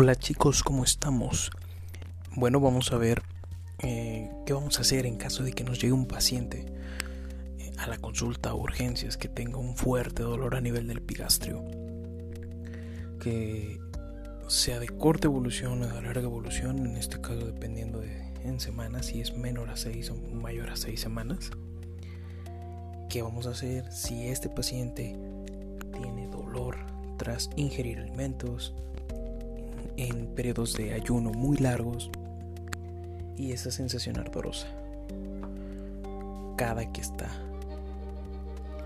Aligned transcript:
Hola 0.00 0.14
chicos, 0.14 0.62
¿cómo 0.62 0.84
estamos? 0.84 1.50
Bueno, 2.36 2.60
vamos 2.60 2.92
a 2.92 2.98
ver 2.98 3.20
eh, 3.80 4.30
qué 4.46 4.52
vamos 4.52 4.78
a 4.78 4.82
hacer 4.82 5.06
en 5.06 5.16
caso 5.16 5.42
de 5.42 5.50
que 5.50 5.64
nos 5.64 5.80
llegue 5.80 5.92
un 5.92 6.06
paciente 6.06 6.66
eh, 7.58 7.72
a 7.78 7.88
la 7.88 7.98
consulta 7.98 8.54
o 8.54 8.60
urgencias 8.62 9.16
que 9.16 9.26
tenga 9.26 9.58
un 9.58 9.74
fuerte 9.74 10.22
dolor 10.22 10.54
a 10.54 10.60
nivel 10.60 10.86
del 10.86 10.98
epigastrio, 10.98 11.64
que 13.18 13.80
sea 14.46 14.78
de 14.78 14.86
corta 14.86 15.26
evolución 15.26 15.82
o 15.82 15.88
de 15.88 16.00
larga 16.00 16.22
evolución, 16.22 16.78
en 16.86 16.96
este 16.96 17.20
caso 17.20 17.44
dependiendo 17.44 17.98
de 17.98 18.22
en 18.44 18.60
semanas, 18.60 19.06
si 19.06 19.20
es 19.20 19.36
menor 19.36 19.68
a 19.68 19.76
6 19.76 20.10
o 20.10 20.14
mayor 20.14 20.70
a 20.70 20.76
6 20.76 21.00
semanas. 21.00 21.50
¿Qué 23.10 23.20
vamos 23.20 23.48
a 23.48 23.50
hacer 23.50 23.90
si 23.90 24.28
este 24.28 24.48
paciente 24.48 25.18
tiene 25.92 26.28
dolor 26.28 26.76
tras 27.16 27.50
ingerir 27.56 27.98
alimentos? 27.98 28.76
En 29.98 30.28
periodos 30.28 30.74
de 30.74 30.94
ayuno 30.94 31.30
muy 31.30 31.56
largos 31.56 32.08
y 33.36 33.50
esa 33.50 33.72
sensación 33.72 34.16
ardorosa. 34.16 34.68
Cada 36.56 36.90
que 36.92 37.00
está 37.00 37.28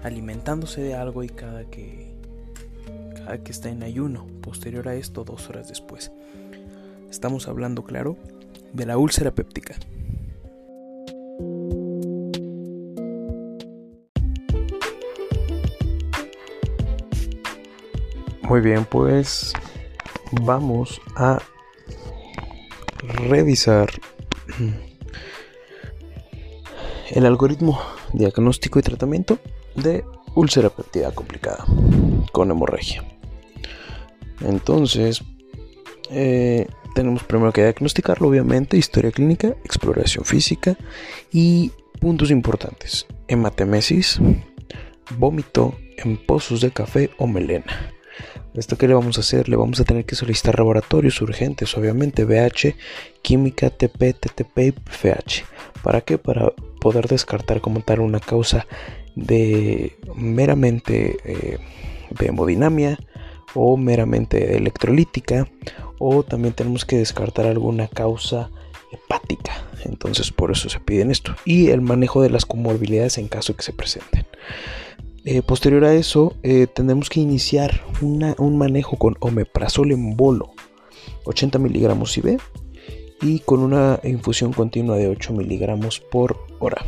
alimentándose 0.03 0.81
de 0.81 0.95
algo 0.95 1.23
y 1.23 1.29
cada 1.29 1.65
que 1.65 2.11
cada 3.15 3.39
que 3.39 3.53
está 3.53 3.69
en 3.69 3.83
ayuno 3.83 4.27
posterior 4.41 4.89
a 4.89 4.95
esto 4.95 5.23
dos 5.23 5.49
horas 5.49 5.69
después. 5.69 6.11
Estamos 7.11 7.47
hablando 7.47 7.85
claro 7.85 8.17
de 8.73 8.87
la 8.87 8.97
úlcera 8.97 9.31
péptica. 9.33 9.77
Muy 18.43 18.61
bien 18.61 18.87
pues 18.87 19.53
vamos 20.33 21.01
a 21.17 21.41
revisar 23.03 23.91
el 27.11 27.27
algoritmo 27.27 27.81
diagnóstico 28.13 28.79
y 28.79 28.83
tratamiento 28.83 29.39
de 29.75 30.05
úlcera 30.35 30.71
péptida 30.71 31.13
complicada 31.13 31.65
con 32.33 32.51
hemorragia. 32.51 33.05
Entonces, 34.41 35.23
eh, 36.11 36.67
tenemos 36.95 37.23
primero 37.25 37.53
que 37.53 37.63
diagnosticarlo, 37.63 38.29
obviamente, 38.29 38.77
historia 38.77 39.13
clínica, 39.13 39.49
exploración 39.65 40.25
física 40.25 40.77
y 41.31 41.73
puntos 42.01 42.31
importantes: 42.31 43.07
hematemesis, 43.29 44.19
vómito 45.17 45.75
en 45.97 46.17
pozos 46.17 46.61
de 46.61 46.71
café 46.71 47.11
o 47.19 47.27
melena. 47.27 47.93
¿Esto 48.55 48.77
qué 48.77 48.89
le 48.89 48.95
vamos 48.95 49.17
a 49.19 49.21
hacer? 49.21 49.49
Le 49.49 49.57
vamos 49.57 49.81
a 49.81 49.85
tener 49.85 50.05
que 50.05 50.15
solicitar 50.15 50.59
laboratorios 50.59 51.21
urgentes, 51.23 51.77
obviamente 51.77 52.25
BH, 52.25 52.75
química, 53.23 53.71
TP, 53.71 54.13
TTP 54.15 54.59
y 54.59 54.73
FH. 54.73 55.45
¿Para 55.83 56.01
qué? 56.03 56.19
Para 56.19 56.51
poder 56.81 57.09
descartar 57.09 57.61
como 57.61 57.81
tal 57.81 58.01
una 58.01 58.21
causa 58.21 58.67
de 59.15 59.97
meramente 60.15 61.17
eh, 61.25 61.59
de 62.11 62.27
hemodinamia 62.27 62.99
o 63.55 63.77
meramente 63.77 64.57
electrolítica 64.57 65.49
o 65.99 66.23
también 66.23 66.55
tenemos 66.55 66.85
que 66.85 66.97
descartar 66.97 67.47
alguna 67.47 67.89
causa 67.89 68.51
hepática. 68.91 69.53
Entonces 69.85 70.31
por 70.31 70.51
eso 70.51 70.69
se 70.69 70.81
piden 70.81 71.11
esto. 71.11 71.35
Y 71.45 71.69
el 71.69 71.81
manejo 71.81 72.23
de 72.23 72.31
las 72.31 72.45
comorbilidades 72.45 73.19
en 73.19 73.29
caso 73.29 73.57
que 73.57 73.63
se 73.63 73.73
presenten. 73.73 74.27
Eh, 75.25 75.41
posterior 75.41 75.85
a 75.85 75.95
eso, 75.95 76.35
eh, 76.43 76.67
tendremos 76.67 77.09
que 77.09 77.21
iniciar 77.21 77.85
un 78.01 78.59
manejo 78.59 78.97
con 78.97 79.17
omeprazol 79.21 79.93
en 79.93 80.17
bolo, 80.17 80.53
80 81.25 81.61
miligramos 81.61 82.19
y 83.21 83.39
con 83.39 83.61
una 83.61 84.01
infusión 84.03 84.53
continua 84.53 84.97
de 84.97 85.07
8 85.07 85.33
miligramos 85.33 86.01
por 86.01 86.45
hora. 86.59 86.85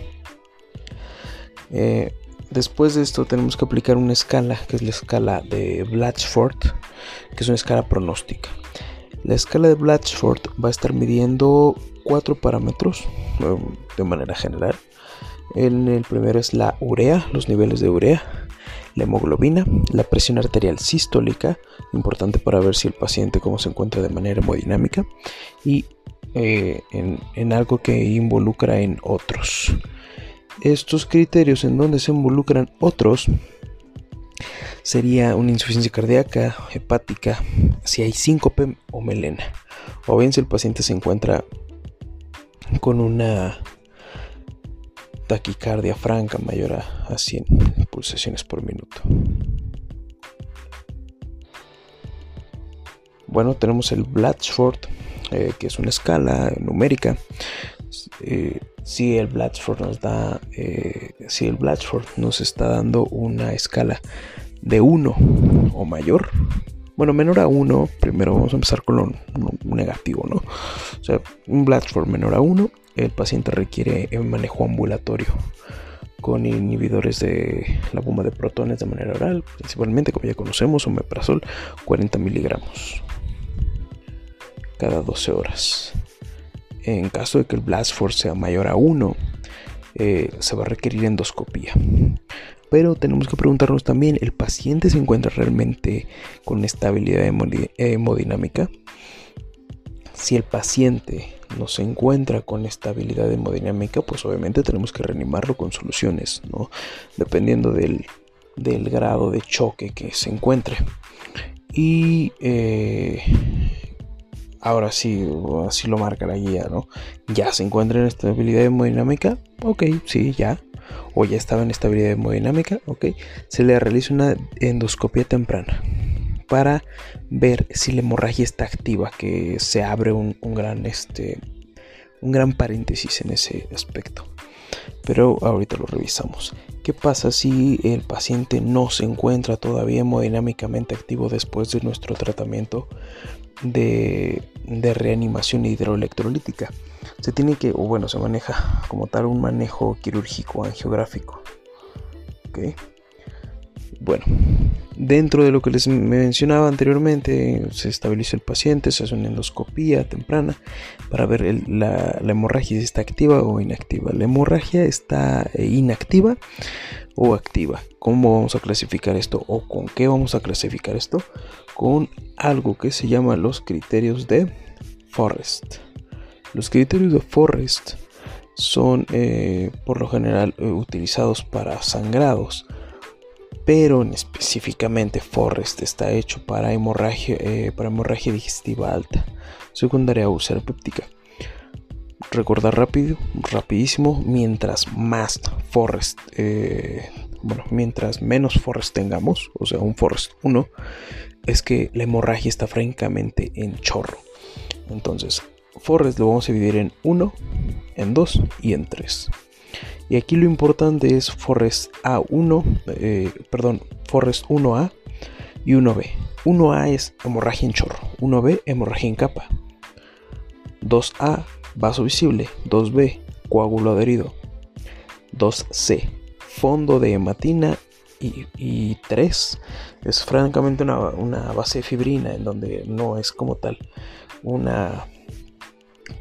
Eh, 1.71 2.13
después 2.51 2.97
de 2.97 3.03
esto, 3.03 3.25
tenemos 3.25 3.57
que 3.57 3.67
aplicar 3.67 3.97
una 3.97 4.13
escala, 4.13 4.59
que 4.67 4.77
es 4.77 4.83
la 4.83 4.91
escala 4.91 5.41
de 5.41 5.85
Blatchford, 5.85 6.59
que 7.37 7.45
es 7.45 7.49
una 7.49 7.55
escala 7.55 7.89
pronóstica. 7.89 8.49
La 9.23 9.37
escala 9.37 9.69
de 9.69 9.75
Blatchford 9.75 10.41
va 10.63 10.69
a 10.69 10.73
estar 10.73 10.93
midiendo 10.93 11.77
cuatro 12.03 12.35
parámetros 12.35 13.05
de 13.97 14.05
manera 14.05 14.35
general 14.35 14.75
en 15.55 15.89
el 15.89 16.03
primero 16.03 16.39
es 16.39 16.55
la 16.55 16.77
urea, 16.81 17.27
los 17.33 17.49
niveles 17.49 17.81
de 17.81 17.89
urea, 17.89 18.23
la 18.95 19.05
hemoglobina, 19.05 19.65
la 19.93 20.05
presión 20.05 20.39
arterial 20.39 20.79
sistólica, 20.79 21.59
importante 21.93 22.39
para 22.39 22.61
ver 22.61 22.75
si 22.75 22.89
el 22.89 22.95
paciente 22.95 23.41
cómo 23.41 23.59
se 23.59 23.69
encuentra 23.69 24.03
de 24.03 24.09
manera 24.09 24.41
hemodinámica, 24.41 25.07
y 25.65 25.85
eh, 26.35 26.83
en, 26.91 27.53
algo 27.53 27.79
que 27.79 28.05
involucra 28.05 28.81
en 28.81 28.99
otros. 29.03 29.73
Estos 30.63 31.07
criterios 31.07 31.65
en 31.65 31.77
donde 31.77 31.99
se 31.99 32.13
involucran 32.13 32.73
otros 32.81 33.27
sería 34.83 35.37
una 35.37 35.51
insuficiencia 35.51 35.93
cardíaca, 35.93 36.57
hepática, 36.73 37.39
si 37.85 38.03
hay 38.03 38.13
síncope 38.13 38.77
o 38.91 39.01
melena, 39.01 39.45
o 40.07 40.17
bien 40.17 40.33
si 40.33 40.41
el 40.41 40.47
paciente 40.47 40.83
se 40.83 40.93
encuentra 40.93 41.45
con 42.81 43.01
una 43.01 43.61
taquicardia 45.35 45.97
franca 45.97 46.39
mayor 46.39 46.75
a, 46.75 47.19
100 47.19 47.45
pulsaciones 47.91 48.45
por 48.45 48.63
minuto. 48.63 49.01
Bueno, 53.27 53.55
tenemos 53.55 53.91
el 53.91 54.05
Blatchford, 54.05 54.79
eh, 55.33 55.53
que 55.59 55.67
es 55.67 55.81
una 55.81 55.89
escala 55.89 56.53
numérica. 56.61 57.17
Eh, 58.21 58.61
si 58.85 59.19
el 59.19 59.27
Blatchford 59.27 59.81
nos 59.81 60.01
da, 60.01 60.41
eh, 60.57 61.11
si 61.27 61.47
el 61.47 61.57
Blatchford 61.57 62.05
nos 62.17 62.41
está 62.41 62.69
dando 62.69 63.05
una 63.07 63.55
escala 63.55 64.01
de 64.63 64.81
1 64.81 65.17
o 65.75 65.85
mayor, 65.85 66.31
bueno, 66.97 67.13
menor 67.13 67.41
a 67.41 67.49
1, 67.49 67.89
primero 67.99 68.35
vamos 68.35 68.53
a 68.53 68.57
empezar 68.57 68.85
con 68.85 68.97
lo, 68.97 69.11
negativo, 69.65 70.25
¿no? 70.31 70.37
O 70.37 71.03
sea, 71.03 71.21
un 71.49 71.65
Blatchford 71.65 72.07
menor 72.07 72.35
a 72.35 72.41
1 72.41 72.71
el 72.97 73.11
paciente 73.11 73.51
requiere 73.51 74.09
manejo 74.21 74.65
ambulatorio 74.65 75.29
con 76.21 76.47
inhibidores 76.47 77.21
de 77.21 77.81
la 77.93 78.01
bomba 78.01 78.23
de 78.23 78.31
protones 78.31 78.79
de 78.79 78.87
manera 78.87 79.13
oral, 79.13 79.45
principalmente 79.59 80.11
como 80.11 80.25
ya 80.25 80.35
conocemos, 80.35 80.87
omeprazol 80.87 81.43
40 81.85 82.19
miligramos 82.19 83.03
cada 84.79 85.03
12 85.03 85.33
horas. 85.33 85.93
En 86.83 87.09
caso 87.09 87.39
de 87.39 87.45
que 87.45 87.57
el 87.57 87.63
blast 87.63 87.95
force 87.95 88.21
sea 88.21 88.35
mayor 88.35 88.69
a 88.69 88.75
1, 88.75 89.17
eh, 89.97 90.31
se 90.39 90.57
va 90.57 90.63
a 90.63 90.67
requerir 90.67 91.05
endoscopía. 91.05 91.73
Pero 92.71 92.95
tenemos 92.95 93.29
que 93.29 93.37
preguntarnos 93.37 93.85
también, 93.85 94.19
¿el 94.21 94.33
paciente 94.33 94.91
se 94.91 94.99
encuentra 94.99 95.31
realmente 95.35 96.09
con 96.45 96.65
estabilidad 96.65 97.31
hemodinámica? 97.77 98.69
Si 100.15 100.37
el 100.37 100.45
paciente 100.45 101.35
no 101.59 101.69
se 101.69 101.83
encuentra 101.83 102.41
con 102.41 102.67
estabilidad 102.67 103.31
hemodinámica, 103.31 104.03
pues 104.03 104.25
obviamente 104.25 104.63
tenemos 104.63 104.93
que 104.93 105.03
reanimarlo 105.03 105.57
con 105.57 105.73
soluciones, 105.73 106.43
¿no? 106.51 106.71
Dependiendo 107.17 107.73
del, 107.73 108.07
grado 108.57 109.31
de 109.31 109.41
choque 109.41 109.91
que 109.91 110.13
se 110.13 110.31
encuentre. 110.31 110.77
Y 111.73 112.33
eh, 112.41 113.23
ahora 114.61 114.93
sí, 114.93 115.29
así 115.67 115.89
lo 115.89 115.99
marca 115.99 116.27
la 116.27 116.37
guía, 116.37 116.69
¿no? 116.71 116.89
Ya 117.29 117.53
se 117.53 117.65
encuentra 117.65 118.01
en 118.01 118.07
estabilidad 118.07 118.65
hemodinámica, 118.65 119.39
ok, 119.63 119.85
sí, 120.07 120.33
ya. 120.33 120.61
O 121.15 121.25
ya 121.25 121.37
estaba 121.37 121.63
en 121.63 121.71
estabilidad 121.71 122.13
hemodinámica, 122.13 122.81
ok. 122.87 123.07
Se 123.49 123.65
le 123.65 123.79
realiza 123.81 124.15
una 124.15 124.37
endoscopia 124.61 125.25
temprana 125.25 125.83
para 126.47 126.85
ver 127.31 127.67
si 127.71 127.93
la 127.93 128.01
hemorragia 128.01 128.45
está 128.45 128.65
activa, 128.65 129.11
que 129.17 129.59
se 129.61 129.83
abre 129.83 130.13
un, 130.13 130.37
gran, 130.43 130.87
este, 130.87 131.39
un 132.21 132.33
gran 132.33 132.53
paréntesis 132.53 133.21
en 133.21 133.33
ese 133.33 133.69
aspecto. 133.75 134.27
Pero 135.05 135.39
ahorita 135.43 135.77
lo 135.77 135.87
revisamos. 135.87 136.55
¿Qué 136.83 136.93
pasa 136.93 137.31
si 137.31 137.81
el 137.85 138.03
paciente 138.03 138.61
no 138.61 138.91
se 138.91 139.05
encuentra 139.05 139.57
todavía 139.57 140.01
hemodinámicamente 140.01 140.95
activo 140.95 141.29
después 141.29 141.71
de 141.71 141.81
nuestro 141.81 142.15
tratamiento 142.15 142.89
de, 143.63 144.43
de 144.65 144.95
reanimación 144.95 145.65
hidroelectrolítica? 145.65 146.71
Se 147.21 147.33
tiene 147.33 147.57
que, 147.57 147.71
o 147.71 147.87
bueno, 147.87 148.09
se 148.09 148.19
maneja 148.19 148.83
como 148.89 149.07
tal 149.07 149.27
un 149.27 149.41
manejo 149.41 149.97
quirúrgico 150.01 150.65
angiográfico. 150.65 151.43
¿Okay? 152.49 152.75
Bueno, 154.01 154.25
Dentro 154.97 155.43
de 155.43 155.51
lo 155.51 155.61
que 155.61 155.71
les 155.71 155.89
mencionaba 155.89 156.69
anteriormente, 156.69 157.67
se 157.73 157.89
estabiliza 157.89 158.37
el 158.37 158.43
paciente, 158.43 158.93
se 158.93 159.05
hace 159.05 159.15
una 159.15 159.27
endoscopía 159.27 160.09
temprana 160.09 160.57
para 161.11 161.27
ver 161.27 161.69
la, 161.69 162.21
hemorragia 162.25 162.79
si 162.79 162.85
está 162.85 163.01
activa 163.01 163.43
o 163.43 163.61
inactiva. 163.61 164.13
La 164.13 164.25
hemorragia 164.25 164.85
está 164.85 165.51
eh, 165.55 165.67
inactiva 165.67 166.37
o 167.17 167.35
activa. 167.35 167.83
¿Cómo 167.99 168.37
vamos 168.37 168.55
a 168.55 168.61
clasificar 168.61 169.17
esto 169.17 169.45
o 169.49 169.67
con 169.67 169.87
qué 169.87 170.07
vamos 170.07 170.37
a 170.37 170.41
clasificar 170.41 170.95
esto? 170.95 171.23
Con 171.75 172.09
algo 172.37 172.79
que 172.79 172.93
se 172.93 173.09
llama 173.09 173.37
los 173.37 173.61
criterios 173.61 174.29
de 174.29 174.53
Forrest. 175.09 175.77
Los 176.53 176.71
criterios 176.71 177.13
de 177.13 177.21
Forrest 177.21 177.95
son 178.55 179.07
eh, 179.13 179.73
por 179.85 180.01
lo 180.01 180.07
general 180.09 180.55
eh, 180.59 180.67
utilizados 180.67 181.43
para 181.43 181.83
sangrados 181.83 182.67
pero 183.65 184.03
específicamente 184.03 185.21
Forrest 185.21 185.83
está 185.83 186.13
hecho 186.13 186.45
para 186.45 186.73
hemorragia, 186.73 187.37
eh, 187.41 187.73
para 187.75 187.89
hemorragia 187.89 188.33
digestiva 188.33 188.93
alta, 188.93 189.25
secundaria 189.73 190.29
úlcera 190.29 190.61
péptica. 190.61 191.05
Recordar 192.31 192.77
rápido, 192.77 193.17
rapidísimo, 193.35 194.23
mientras 194.27 194.93
más 194.97 195.41
Forrest, 195.71 196.19
eh, 196.37 197.09
bueno, 197.43 197.65
mientras 197.71 198.23
menos 198.23 198.55
Forrest 198.55 198.95
tengamos, 198.95 199.51
o 199.55 199.67
sea, 199.67 199.79
un 199.79 199.95
Forrest 199.95 200.33
1, 200.43 200.69
es 201.47 201.63
que 201.63 201.91
la 201.95 202.05
hemorragia 202.05 202.49
está 202.49 202.67
francamente 202.67 203.53
en 203.55 203.77
chorro. 203.77 204.19
Entonces, 204.91 205.43
Forrest 205.81 206.19
lo 206.19 206.29
vamos 206.29 206.49
a 206.49 206.53
dividir 206.53 206.77
en 206.77 206.93
1, 207.03 207.33
en 207.97 208.15
2 208.15 208.43
y 208.63 208.73
en 208.73 208.87
3. 208.87 209.31
Y 210.15 210.17
aquí 210.17 210.37
lo 210.37 210.45
importante 210.45 211.17
es 211.17 211.33
Forest 211.33 211.93
A1, 212.05 212.63
eh, 212.87 213.33
perdón, 213.51 213.81
Forest 214.09 214.45
1A 214.47 214.93
y 215.65 215.73
1B. 215.73 216.09
1A 216.45 216.89
es 216.91 217.15
hemorragia 217.25 217.67
en 217.67 217.73
chorro, 217.73 217.99
1B 218.21 218.63
hemorragia 218.65 219.09
en 219.09 219.17
capa. 219.17 219.49
2A 220.83 221.45
vaso 221.75 222.05
visible, 222.05 222.49
2B 222.67 223.23
coágulo 223.49 223.91
adherido, 223.91 224.35
2C 225.37 226.09
fondo 226.39 227.01
de 227.01 227.15
hematina 227.15 227.77
y, 228.21 228.95
3 229.09 229.59
es 230.05 230.25
francamente 230.25 230.85
una, 230.85 231.09
una 231.09 231.51
base 231.51 231.81
de 231.81 231.83
fibrina 231.83 232.33
en 232.33 232.45
donde 232.45 232.85
no 232.87 233.19
es 233.19 233.33
como 233.33 233.57
tal 233.57 233.79
una 234.45 235.07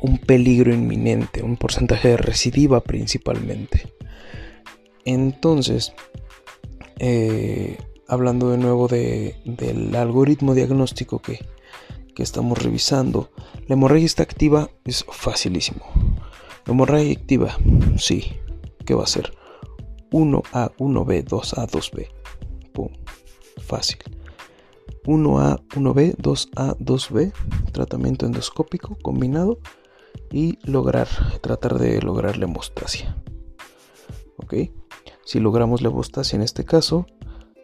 un 0.01 0.17
peligro 0.17 0.73
inminente, 0.73 1.43
un 1.43 1.57
porcentaje 1.57 2.09
de 2.09 2.17
recidiva 2.17 2.81
principalmente. 2.81 3.93
Entonces, 5.05 5.93
eh, 6.99 7.77
hablando 8.07 8.51
de 8.51 8.57
nuevo 8.57 8.87
del 8.87 9.95
algoritmo 9.95 10.53
diagnóstico 10.53 11.19
que, 11.19 11.45
que 12.15 12.23
estamos 12.23 12.57
revisando, 12.57 13.31
la 13.67 13.75
hemorragia 13.75 14.05
está 14.05 14.23
activa 14.23 14.69
es 14.85 15.05
facilísimo. 15.09 15.85
La 16.65 16.73
hemorragia 16.73 17.11
activa, 17.11 17.57
sí, 17.97 18.33
¿qué 18.85 18.93
va 18.93 19.03
a 19.03 19.07
ser? 19.07 19.33
1A, 20.11 20.73
1B, 20.77 21.25
2A, 21.25 21.67
2B. 21.69 22.07
Pum, 22.71 22.89
fácil. 23.57 23.97
1A, 25.05 25.65
1B, 25.69 26.15
2A, 26.17 26.77
2B, 26.77 27.33
tratamiento 27.71 28.25
endoscópico 28.25 28.97
combinado 29.01 29.59
y 30.31 30.59
lograr, 30.63 31.07
tratar 31.41 31.77
de 31.77 32.01
lograr 32.01 32.37
la 32.37 32.45
hemostasia. 32.45 33.15
¿Ok? 34.37 34.55
Si 35.25 35.39
logramos 35.39 35.81
la 35.81 35.89
hemostasia 35.89 36.35
en 36.35 36.41
este 36.41 36.65
caso, 36.65 37.05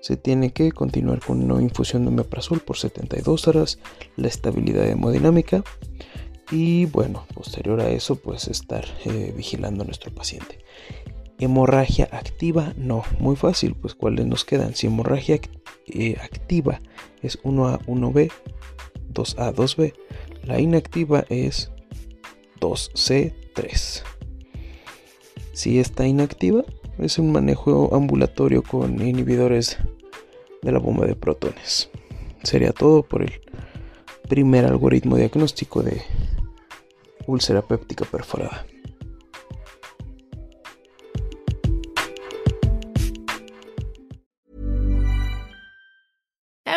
se 0.02 0.18
tiene 0.18 0.52
que 0.54 0.72
continuar 0.72 1.20
con 1.20 1.44
una 1.52 1.62
infusión 1.62 2.04
de 2.04 2.10
omeprazol 2.10 2.60
por 2.62 2.78
72 2.78 3.48
horas, 3.48 3.80
la 4.16 4.28
estabilidad 4.28 4.88
hemodinámica 4.88 5.64
y 6.52 6.86
bueno, 6.86 7.26
posterior 7.34 7.80
a 7.82 7.90
eso 7.90 8.16
pues 8.16 8.48
estar 8.48 8.86
eh, 9.06 9.34
vigilando 9.36 9.84
a 9.84 9.86
nuestro 9.86 10.14
paciente. 10.14 10.60
Hemorragia 11.40 12.10
activa, 12.12 12.74
no, 12.78 13.04
muy 13.20 13.36
fácil, 13.36 13.76
pues 13.76 13.96
cuáles 13.96 14.26
nos 14.26 14.44
quedan. 14.44 14.76
Si 14.76 14.88
hemorragia 14.88 15.40
eh, 15.88 16.18
activa 16.22 16.82
es 17.22 17.42
1A, 17.44 17.80
1B, 17.86 18.32
2A, 19.14 19.54
2B, 19.54 19.94
la 20.44 20.60
inactiva 20.60 21.26
es 21.30 21.72
2C3. 22.60 24.04
Si 25.54 25.80
está 25.80 26.06
inactiva, 26.06 26.64
es 26.98 27.18
un 27.20 27.32
manejo 27.32 27.96
ambulatorio 27.96 28.62
con 28.62 29.02
inhibidores 29.02 29.78
de 30.62 30.72
la 30.72 30.80
bomba 30.80 31.06
de 31.06 31.16
protones. 31.16 31.90
Sería 32.44 32.72
todo 32.72 33.04
por 33.04 33.24
el 33.24 33.42
primer 34.28 34.66
algoritmo 34.66 35.16
diagnóstico 35.16 35.84
de 35.84 36.02
úlcera 37.28 37.62
péptica 37.62 38.06
perforada. 38.06 38.66